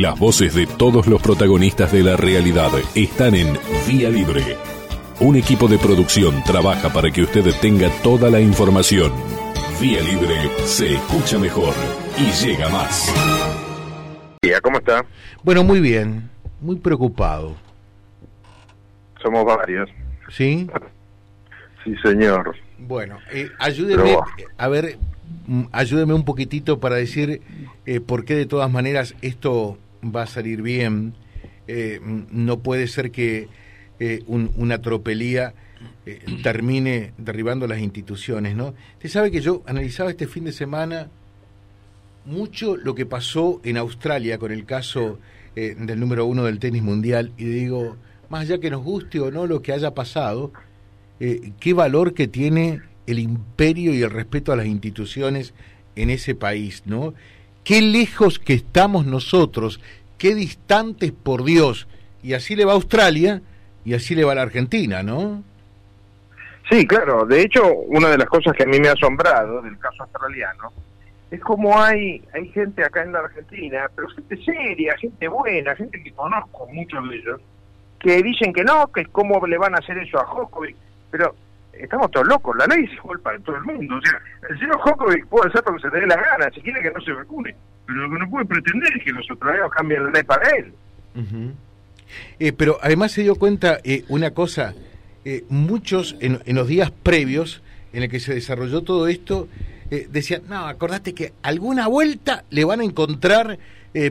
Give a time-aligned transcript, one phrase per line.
[0.00, 4.56] Las voces de todos los protagonistas de la realidad están en Vía Libre.
[5.18, 9.12] Un equipo de producción trabaja para que usted tenga toda la información.
[9.80, 11.74] Vía Libre se escucha mejor
[12.16, 13.12] y llega más.
[14.62, 15.04] ¿Cómo está?
[15.42, 16.30] Bueno, muy bien.
[16.60, 17.56] Muy preocupado.
[19.20, 19.90] Somos varios.
[20.30, 20.70] ¿Sí?
[21.82, 22.54] Sí, señor.
[22.78, 24.16] Bueno, eh, ayúdeme,
[24.58, 24.96] a ver,
[25.48, 27.42] mm, ayúdeme un poquitito para decir
[27.84, 31.14] eh, por qué de todas maneras esto va a salir bien.
[31.66, 33.48] Eh, no puede ser que
[34.00, 35.54] eh, una tropelía
[36.06, 38.74] eh, termine derribando las instituciones, ¿no?
[38.94, 41.08] Usted sabe que yo analizaba este fin de semana
[42.24, 45.18] mucho lo que pasó en Australia con el caso
[45.56, 47.96] del número uno del tenis mundial y digo,
[48.28, 50.52] más allá que nos guste o no lo que haya pasado,
[51.18, 55.54] qué valor que tiene el imperio y el respeto a las instituciones
[55.96, 57.14] en ese país, ¿no?
[57.64, 59.80] Qué lejos que estamos nosotros,
[60.18, 61.88] qué distantes por Dios.
[62.22, 63.40] Y así le va a Australia,
[63.84, 65.42] y así le va a la Argentina, ¿no?
[66.70, 67.24] Sí, claro.
[67.24, 70.72] De hecho, una de las cosas que a mí me ha asombrado del caso australiano
[71.30, 76.02] es como hay hay gente acá en la Argentina, pero gente seria, gente buena, gente
[76.02, 77.40] que conozco, muchos de ellos,
[77.98, 80.76] que dicen que no, que cómo le van a hacer eso a Jokovic.
[81.10, 81.34] Pero
[81.72, 83.96] estamos todos locos, la ley es igual para todo el mundo.
[83.96, 86.60] O sea, el señor Jokovic puede hacer lo que se le dé la gana, si
[86.60, 87.54] quiere que no se vacune.
[87.86, 90.72] Pero lo que no puede pretender es que los australianos cambien la ley para él.
[92.38, 94.74] Eh, pero además se dio cuenta eh, una cosa,
[95.24, 99.48] eh, muchos en, los días previos en el que se desarrolló todo esto,
[100.10, 103.58] decían, no, acordate que alguna vuelta le van a encontrar,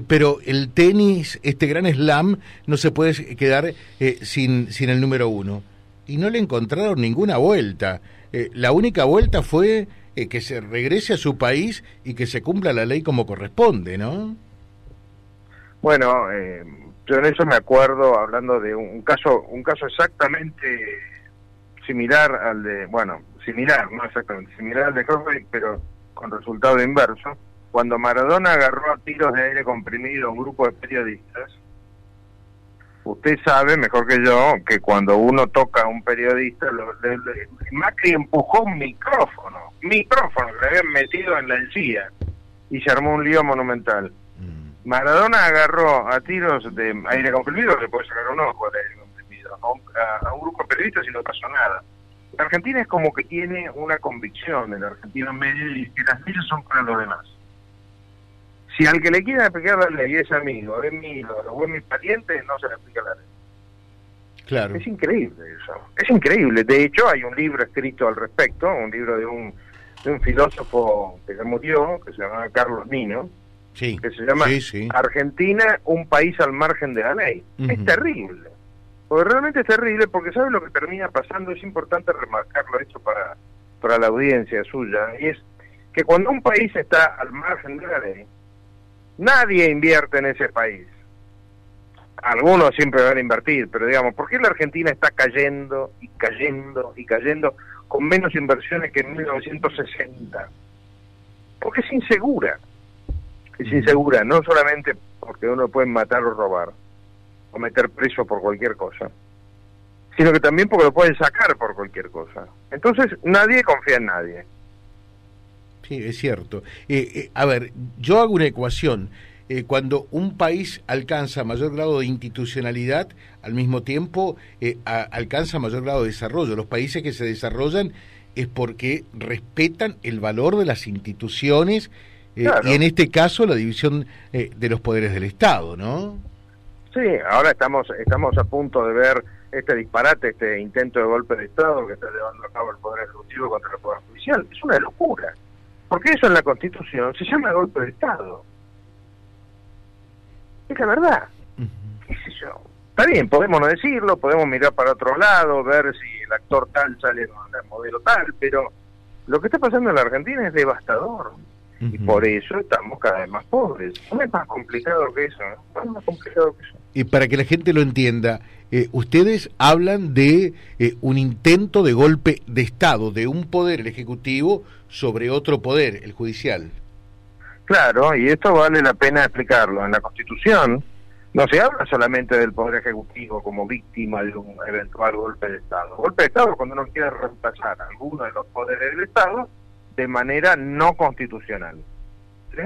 [0.08, 3.76] pero el tenis, este gran slam, no se puede quedar
[4.24, 5.62] sin, sin el número uno.
[6.08, 8.02] Y no le encontraron ninguna vuelta.
[8.32, 9.88] la única vuelta fue
[10.26, 14.36] que se regrese a su país y que se cumpla la ley como corresponde, ¿no?
[15.82, 16.64] Bueno, eh,
[17.06, 20.68] yo en eso me acuerdo hablando de un caso, un caso exactamente
[21.86, 25.80] similar al de, bueno, similar, no exactamente, similar al de Crosby, pero
[26.14, 27.38] con resultado inverso,
[27.72, 31.58] cuando Maradona agarró a tiros de aire comprimido a un grupo de periodistas,
[33.12, 36.94] usted sabe mejor que yo que cuando uno toca a un periodista, lo,
[37.72, 42.12] Macri empujó un micrófono, micrófono que le habían metido en la encía
[42.70, 44.12] y se armó un lío monumental.
[44.86, 49.58] Maradona agarró a tiros de aire comprimido, le puede sacar un ojo de aire comprimido,
[49.62, 51.84] a un, grupo de periodistas y no pasó nada.
[52.38, 56.46] La Argentina es como que tiene una convicción, el argentino medio, y que las leyes
[56.48, 57.37] son para los demás.
[58.78, 61.82] Si al que le quiera aplicar la ley es amigo, es mi o es mi
[61.82, 63.26] pariente, no se le aplica la ley.
[64.46, 64.76] Claro.
[64.76, 65.74] Es increíble eso.
[65.98, 66.64] Es increíble.
[66.64, 69.54] De hecho, hay un libro escrito al respecto, un libro de un,
[70.04, 73.30] de un filósofo que ya murió, que se llama Carlos Nino,
[73.74, 74.46] que se llama
[74.94, 77.44] Argentina, un país al margen de la ley.
[77.58, 78.50] Es terrible.
[79.08, 81.52] Porque realmente es terrible porque ¿sabe lo que termina pasando?
[81.52, 83.36] Es importante remarcarlo esto para,
[83.82, 85.00] para la audiencia suya.
[85.20, 85.38] Y es
[85.94, 88.28] que cuando un país está al margen de la ley,
[89.18, 90.88] nadie invierte en ese país.
[92.18, 96.94] Algunos siempre van a invertir, pero digamos, ¿por qué la Argentina está cayendo y cayendo
[96.96, 97.56] y cayendo
[97.88, 100.50] con menos inversiones que en 1960?
[101.60, 102.58] Porque es insegura
[103.60, 106.70] es insegura, no solamente porque uno puede matar o robar,
[107.52, 109.10] o meter preso por cualquier cosa,
[110.16, 112.48] sino que también porque lo pueden sacar por cualquier cosa.
[112.72, 114.46] Entonces nadie confía en nadie.
[115.88, 116.64] Sí, es cierto.
[116.90, 119.10] Eh, eh, a ver, yo hago una ecuación.
[119.50, 123.08] Eh, cuando un país alcanza mayor grado de institucionalidad,
[123.42, 124.36] al mismo tiempo
[124.86, 126.58] alcanza mayor grado de desarrollo.
[126.58, 127.94] Los países que se desarrollan
[128.36, 131.90] es porque respetan el valor de las instituciones
[132.38, 136.20] eh, y en este caso la división eh, de los poderes del Estado, ¿no?
[136.94, 141.46] Sí, ahora estamos, estamos a punto de ver este disparate, este intento de golpe de
[141.46, 144.48] Estado que está llevando a cabo el Poder Ejecutivo contra el Poder Judicial.
[144.52, 145.34] Es una locura.
[145.90, 148.44] Porque eso en la Constitución se llama golpe de Estado.
[150.70, 151.28] Es la verdad.
[152.08, 152.62] ¿Qué sé yo?
[152.90, 157.00] Está bien, podemos no decirlo, podemos mirar para otro lado, ver si el actor tal
[157.00, 158.72] sale con el modelo tal, pero
[159.28, 161.34] lo que está pasando en la Argentina es devastador.
[161.80, 163.94] Y por eso estamos cada vez más pobres.
[164.12, 165.38] No es más complicado que eso,
[165.76, 165.82] ¿no?
[165.84, 166.78] es más complicado que eso.
[166.98, 168.40] Y para que la gente lo entienda,
[168.72, 173.86] eh, ustedes hablan de eh, un intento de golpe de Estado, de un poder, el
[173.86, 176.72] Ejecutivo, sobre otro poder, el judicial.
[177.66, 179.86] Claro, y esto vale la pena explicarlo.
[179.86, 180.84] En la Constitución
[181.34, 185.98] no se habla solamente del Poder Ejecutivo como víctima de un eventual golpe de Estado.
[185.98, 189.48] Golpe de Estado cuando uno quiere reemplazar alguno de los poderes del Estado
[189.96, 191.78] de manera no constitucional.
[192.56, 192.64] ¿sí?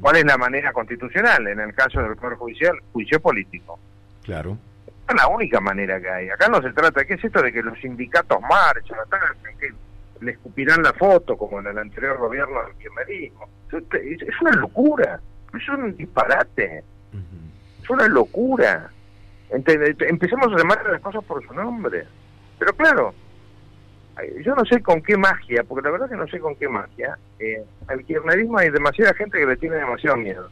[0.00, 1.46] ¿Cuál es la manera constitucional?
[1.48, 3.78] En el caso del Poder Judicial, juicio político.
[4.22, 4.58] Claro.
[5.08, 6.28] Es la única manera que hay.
[6.28, 8.98] Acá no se trata, ¿qué es esto de que los sindicatos marchan,
[9.58, 9.72] que
[10.20, 13.48] le escupirán la foto como en el anterior gobierno del kirchnerismo?
[13.70, 15.20] Es una locura,
[15.54, 16.84] es un disparate,
[17.82, 18.90] es una locura.
[19.50, 22.04] Empecemos a llamar a las cosas por su nombre.
[22.58, 23.14] Pero claro,
[24.44, 27.18] yo no sé con qué magia, porque la verdad que no sé con qué magia,
[27.38, 30.50] eh, al kirchnerismo hay demasiada gente que le tiene demasiado miedo.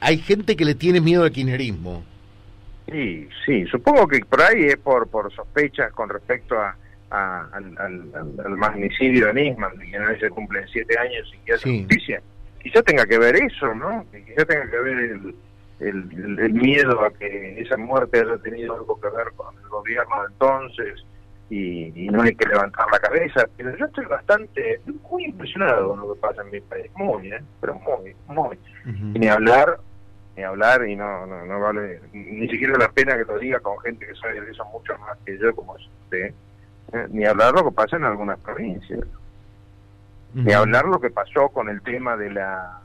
[0.00, 2.04] hay gente que le tiene miedo al kirchnerismo.
[2.90, 6.76] Sí, sí, supongo que por ahí es por, por sospechas con respecto a,
[7.10, 11.78] al, al, magnicidio de Nisman, de que no se cumplen siete años y que hace
[11.78, 12.22] justicia.
[12.62, 14.04] Quizá tenga que ver eso, ¿no?
[14.12, 15.34] Quizá tenga que ver el,
[15.80, 20.28] el, miedo a que esa muerte haya tenido algo que ver con el gobierno de
[20.28, 21.04] entonces
[21.48, 23.44] y, no hay que levantar la cabeza.
[23.56, 24.80] Pero yo estoy bastante,
[25.10, 27.42] muy impresionado con lo que pasa en mi país, muy, ¿eh?
[27.60, 28.58] pero muy, muy.
[29.14, 29.78] Y ni hablar,
[30.36, 33.78] ni hablar, y no, no, no vale ni siquiera la pena que lo diga con
[33.80, 36.32] gente que sabe de eso mucho más que yo, como usted,
[36.92, 37.06] ¿eh?
[37.10, 39.00] ni hablar lo que pasa en algunas provincias.
[40.32, 42.80] Ni hablar lo que pasó con el tema de la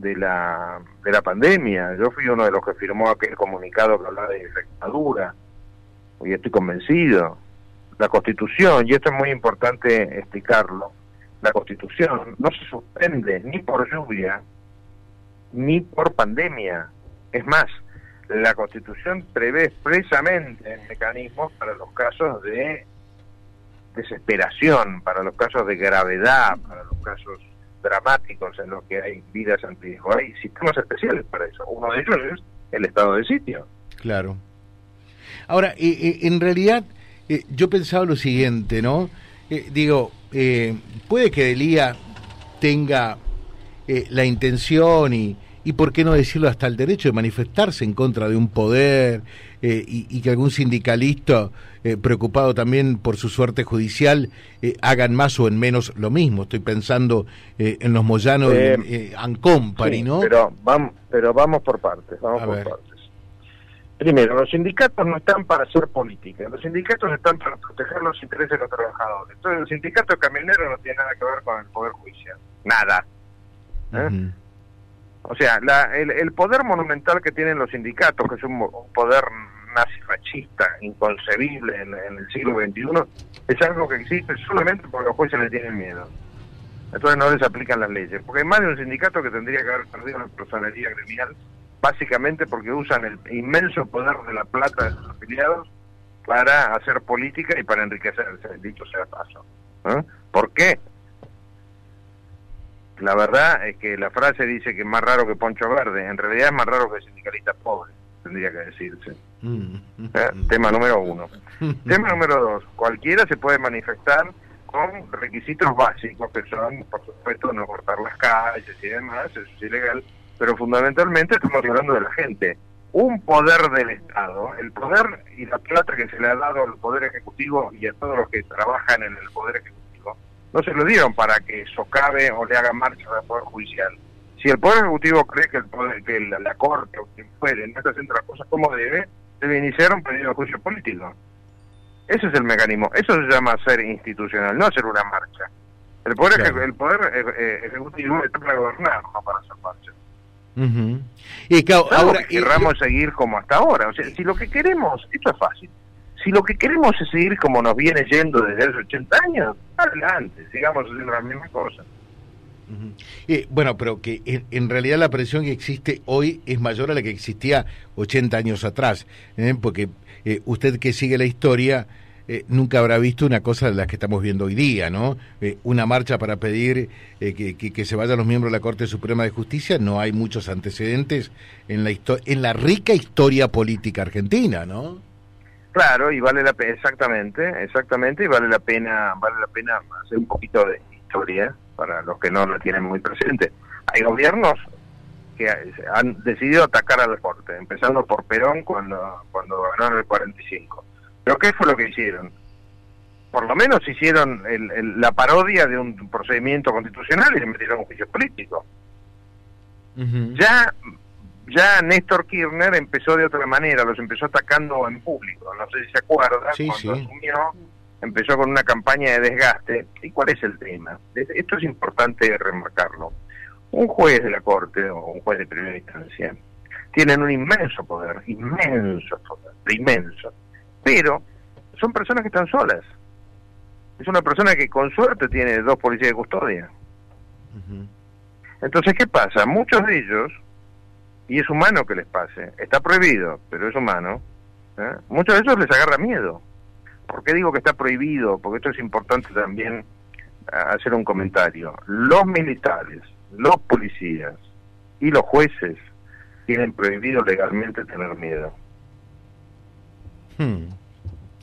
[0.00, 1.96] de la, de la pandemia.
[1.96, 5.34] Yo fui uno de los que firmó aquel comunicado que hablaba de dictadura.
[6.18, 7.38] Hoy estoy convencido.
[7.98, 10.92] La Constitución, y esto es muy importante explicarlo,
[11.42, 14.42] la Constitución no se suspende ni por lluvia
[15.52, 16.88] ni por pandemia.
[17.32, 17.66] Es más,
[18.28, 22.86] la Constitución prevé expresamente mecanismos para los casos de
[23.94, 27.40] desesperación, para los casos de gravedad, para los casos
[27.82, 29.76] dramáticos en los que hay vidas en.
[30.16, 31.64] Hay sistemas especiales para eso.
[31.66, 33.66] Uno de ellos es el estado de sitio.
[33.96, 34.36] Claro.
[35.46, 36.84] Ahora, en realidad,
[37.28, 39.10] eh, yo pensaba lo siguiente, ¿no?
[39.50, 40.76] Eh, digo, eh,
[41.08, 41.96] puede que Delía
[42.60, 43.18] tenga
[44.10, 48.28] la intención y, y, por qué no decirlo, hasta el derecho de manifestarse en contra
[48.28, 49.22] de un poder
[49.62, 51.50] y, y, que algún sindicalista
[51.82, 54.28] eh, preocupado también por su suerte judicial,
[54.60, 56.42] eh, hagan más o en menos lo mismo.
[56.42, 57.26] Estoy pensando
[57.58, 60.20] eh, en los Moyanos eh, and Company, ¿no?
[60.20, 62.90] Pero vamos, pero vamos por partes, vamos por partes.
[63.96, 68.50] Primero, los sindicatos no están para hacer política, los sindicatos están para proteger los intereses
[68.50, 69.36] de los trabajadores.
[69.36, 73.04] Entonces, el sindicato camionero no tiene nada que ver con el Poder Judicial, nada.
[75.30, 79.22] O sea, la, el, el, poder monumental que tienen los sindicatos, que es un poder
[79.76, 85.48] nazi-fascista inconcebible en, el siglo XXI es algo que existe solamente porque los jueces le
[85.48, 86.08] tienen miedo.
[86.92, 88.20] Entonces no les aplican las leyes.
[88.26, 91.36] Porque hay más de un sindicato que tendría que haber perdido la personalidad gremial,
[91.80, 95.70] básicamente porque usan el inmenso poder de la plata de sus afiliados
[96.26, 99.46] para hacer política y para enriquecerse, dicho sea paso.
[100.32, 100.80] ¿Por qué?
[103.00, 106.18] La verdad es que la frase dice que es más raro que Poncho Verde, en
[106.18, 107.92] realidad es más raro que sindicalista pobre,
[108.22, 109.16] tendría que decirse.
[109.40, 109.76] Mm.
[110.14, 111.28] Eh, tema número uno.
[111.88, 114.30] tema número dos, cualquiera se puede manifestar
[114.66, 119.62] con requisitos básicos que son, por supuesto, no cortar las calles y demás, eso es
[119.62, 120.04] ilegal,
[120.38, 122.58] pero fundamentalmente estamos hablando de la gente.
[122.92, 126.74] Un poder del Estado, el poder y la plata que se le ha dado al
[126.74, 129.79] Poder Ejecutivo y a todos los que trabajan en el Poder Ejecutivo,
[130.52, 133.98] no se lo dieron para que socave o le haga marcha al Poder Judicial.
[134.42, 137.78] Si el Poder Ejecutivo cree que, el poder, que la, Corte o quien fuere no
[137.78, 139.06] está haciendo las cosas como debe,
[139.40, 141.14] debe iniciar un pedido de juicio político.
[142.08, 142.90] Ese es el mecanismo.
[142.94, 145.44] Eso se llama ser institucional, no hacer una marcha.
[146.04, 147.00] El poder, el poder
[147.38, 149.92] eh, ejecutivo está para gobernar, no para hacer marcha.
[151.48, 153.88] Y ahora querramos seguir como hasta ahora.
[153.88, 155.70] O sea, si lo que queremos, esto es fácil.
[156.22, 160.46] Si lo que queremos es seguir como nos viene yendo desde hace 80 años, adelante,
[160.52, 161.82] sigamos haciendo la misma cosa
[163.50, 167.10] bueno, pero que en, realidad la presión que existe hoy es mayor a la que
[167.10, 169.54] existía 80 años atrás, ¿eh?
[169.60, 169.88] porque
[170.24, 171.86] eh, usted que sigue la historia
[172.46, 175.18] nunca habrá visto una cosa de las que estamos viendo hoy día, ¿no?
[175.64, 179.30] una marcha para pedir que, que, se vayan los miembros de la Corte Suprema de
[179.30, 181.32] Justicia, no hay muchos antecedentes
[181.66, 185.09] en la, en la rica historia política argentina, ¿no?
[185.72, 190.18] Claro, y vale la pena, exactamente, exactamente, y vale la pena, vale la pena hacer
[190.18, 193.52] un poquito de historia para los que no lo tienen muy presente.
[193.92, 194.54] Hay gobiernos
[195.38, 195.48] que
[195.94, 200.84] han decidido atacar a la Corte, empezando por Perón cuando, cuando ganaron el 45.
[201.24, 202.30] ¿Pero qué fue lo que hicieron?
[203.30, 204.42] Por lo menos hicieron
[205.00, 208.66] la parodia de un procedimiento constitucional y le metieron un juicio político.
[209.96, 210.74] Ya
[211.50, 215.52] ya Néstor Kirchner empezó de otra manera, los empezó atacando en público.
[215.54, 217.52] No sé si se acuerda, cuando asumió
[218.02, 219.86] empezó con una campaña de desgaste.
[220.02, 220.98] ¿Y cuál es el tema?
[221.14, 223.12] Esto es importante remarcarlo.
[223.72, 226.34] Un juez de la Corte o un juez de primera instancia
[226.92, 230.32] tienen un inmenso poder, inmenso poder, inmenso.
[230.82, 231.22] Pero
[231.78, 232.84] son personas que están solas.
[233.98, 236.70] Es una persona que con suerte tiene dos policías de custodia.
[238.62, 239.46] Entonces, ¿qué pasa?
[239.46, 240.32] Muchos de ellos,
[241.30, 244.20] y es humano que les pase, está prohibido, pero es humano,
[244.76, 244.96] ¿eh?
[245.08, 246.42] muchos de ellos les agarra miedo.
[247.06, 248.38] ¿Por qué digo que está prohibido?
[248.38, 249.84] Porque esto es importante también
[250.50, 251.72] hacer un comentario.
[251.86, 253.00] Los militares,
[253.36, 254.34] los policías
[254.98, 255.76] y los jueces
[256.46, 258.52] tienen prohibido legalmente tener miedo.
[260.36, 260.64] Hmm.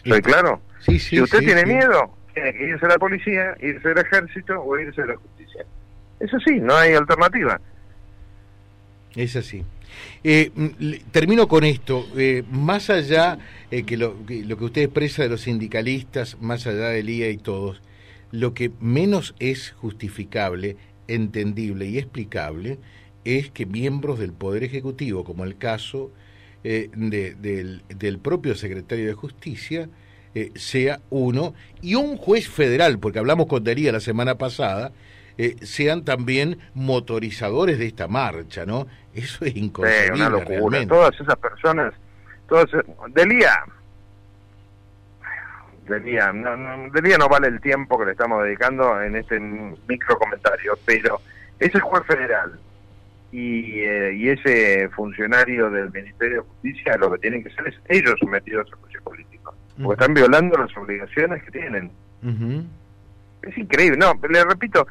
[0.04, 0.60] ¿Estoy claro?
[0.82, 4.78] Sí, si usted tiene miedo, tiene que irse a la policía, irse al ejército o
[4.78, 5.66] irse a la justicia.
[6.20, 7.62] Eso sí, no hay alternativa.
[9.16, 9.64] Es así.
[10.24, 10.52] Eh,
[11.12, 12.08] termino con esto.
[12.18, 13.38] Eh, más allá
[13.72, 17.30] eh, que, lo, que, lo, que usted expresa de los sindicalistas, más allá del IA
[17.30, 17.82] y todos,
[18.32, 20.78] lo que menos es justificable,
[21.08, 22.80] entendible y explicable
[23.24, 26.12] es que miembros del Poder Ejecutivo, como el caso
[26.64, 29.90] eh, del, del, propio secretario de Justicia,
[30.34, 34.94] eh, sea uno, y un juez federal, porque hablamos con Daría la semana pasada,
[35.38, 38.88] eh, sean también motorizadores de esta marcha, ¿no?
[39.14, 40.14] Eso es inconcebible.
[40.14, 40.88] una locura.
[40.88, 41.94] Todas esas personas,
[42.48, 42.70] todas,
[43.10, 43.64] Delía,
[45.88, 50.18] Delía, no, no, Delía no vale el tiempo que le estamos dedicando en este micro
[50.18, 51.22] comentario, pero
[51.60, 52.60] ese juez federal
[53.32, 57.76] y, eh, y ese funcionario del Ministerio de Justicia lo que tienen que ser es
[57.88, 61.92] ellos sometidos a juicio político, porque están violando las obligaciones que tienen.
[63.42, 64.88] Es increíble, no, le repito,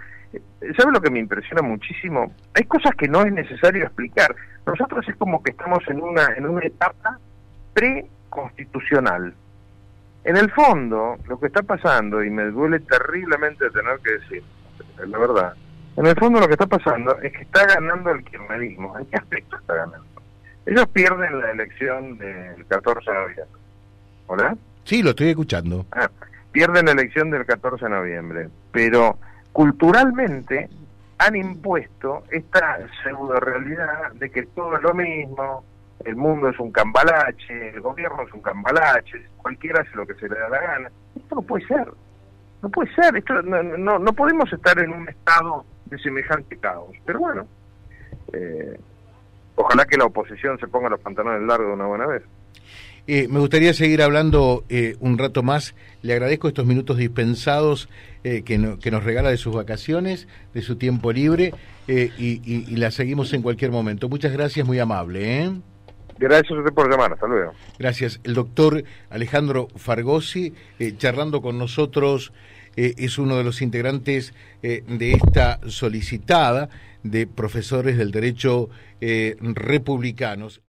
[0.76, 2.35] ¿Sabe lo que me impresiona muchísimo?
[2.54, 4.35] Hay cosas que no es necesario explicar.
[4.66, 7.18] Nosotros es como que estamos en una, en una etapa
[7.73, 9.35] preconstitucional.
[10.25, 14.42] En el fondo, lo que está pasando, y me duele terriblemente tener que decir,
[15.06, 15.54] la verdad,
[15.97, 18.99] en el fondo lo que está pasando es que está ganando el kirchnerismo.
[18.99, 20.04] ¿En qué aspecto está ganando?
[20.66, 23.45] Ellos pierden la elección del 14 de noviembre.
[24.26, 24.56] ¿Hola?
[24.85, 25.87] Sí, lo estoy escuchando.
[25.92, 26.11] Ah,
[26.52, 29.18] pierden la elección del 14 de noviembre, pero
[29.56, 30.68] culturalmente
[31.16, 35.64] han impuesto esta pseudo realidad de que todo es lo mismo,
[36.04, 40.28] el mundo es un cambalache, el gobierno es un cambalache, cualquiera hace lo que se
[40.28, 40.90] le da la gana.
[41.16, 41.90] Esto no puede ser,
[42.60, 46.94] no puede ser, esto no, no, no podemos estar en un estado de semejante caos.
[47.06, 47.46] Pero bueno,
[48.34, 48.78] eh,
[49.54, 52.22] ojalá que la oposición se ponga los pantalones largos una buena vez.
[53.08, 55.75] Eh, me gustaría seguir hablando eh, un rato más.
[56.02, 57.88] Le agradezco estos minutos dispensados
[58.25, 61.54] eh, que, nos regala de sus vacaciones, de su tiempo libre,
[61.86, 64.08] y, la seguimos en cualquier momento.
[64.08, 65.52] Muchas gracias, muy amable.
[66.18, 67.52] Gracias a usted por llamar, hasta luego.
[67.78, 68.20] Gracias.
[68.25, 70.54] El doctor Alejandro Fargosi,
[70.96, 72.32] charlando con nosotros,
[72.75, 76.68] es uno de los integrantes de esta solicitada
[77.04, 78.68] de profesores del derecho
[79.00, 80.60] republicanos.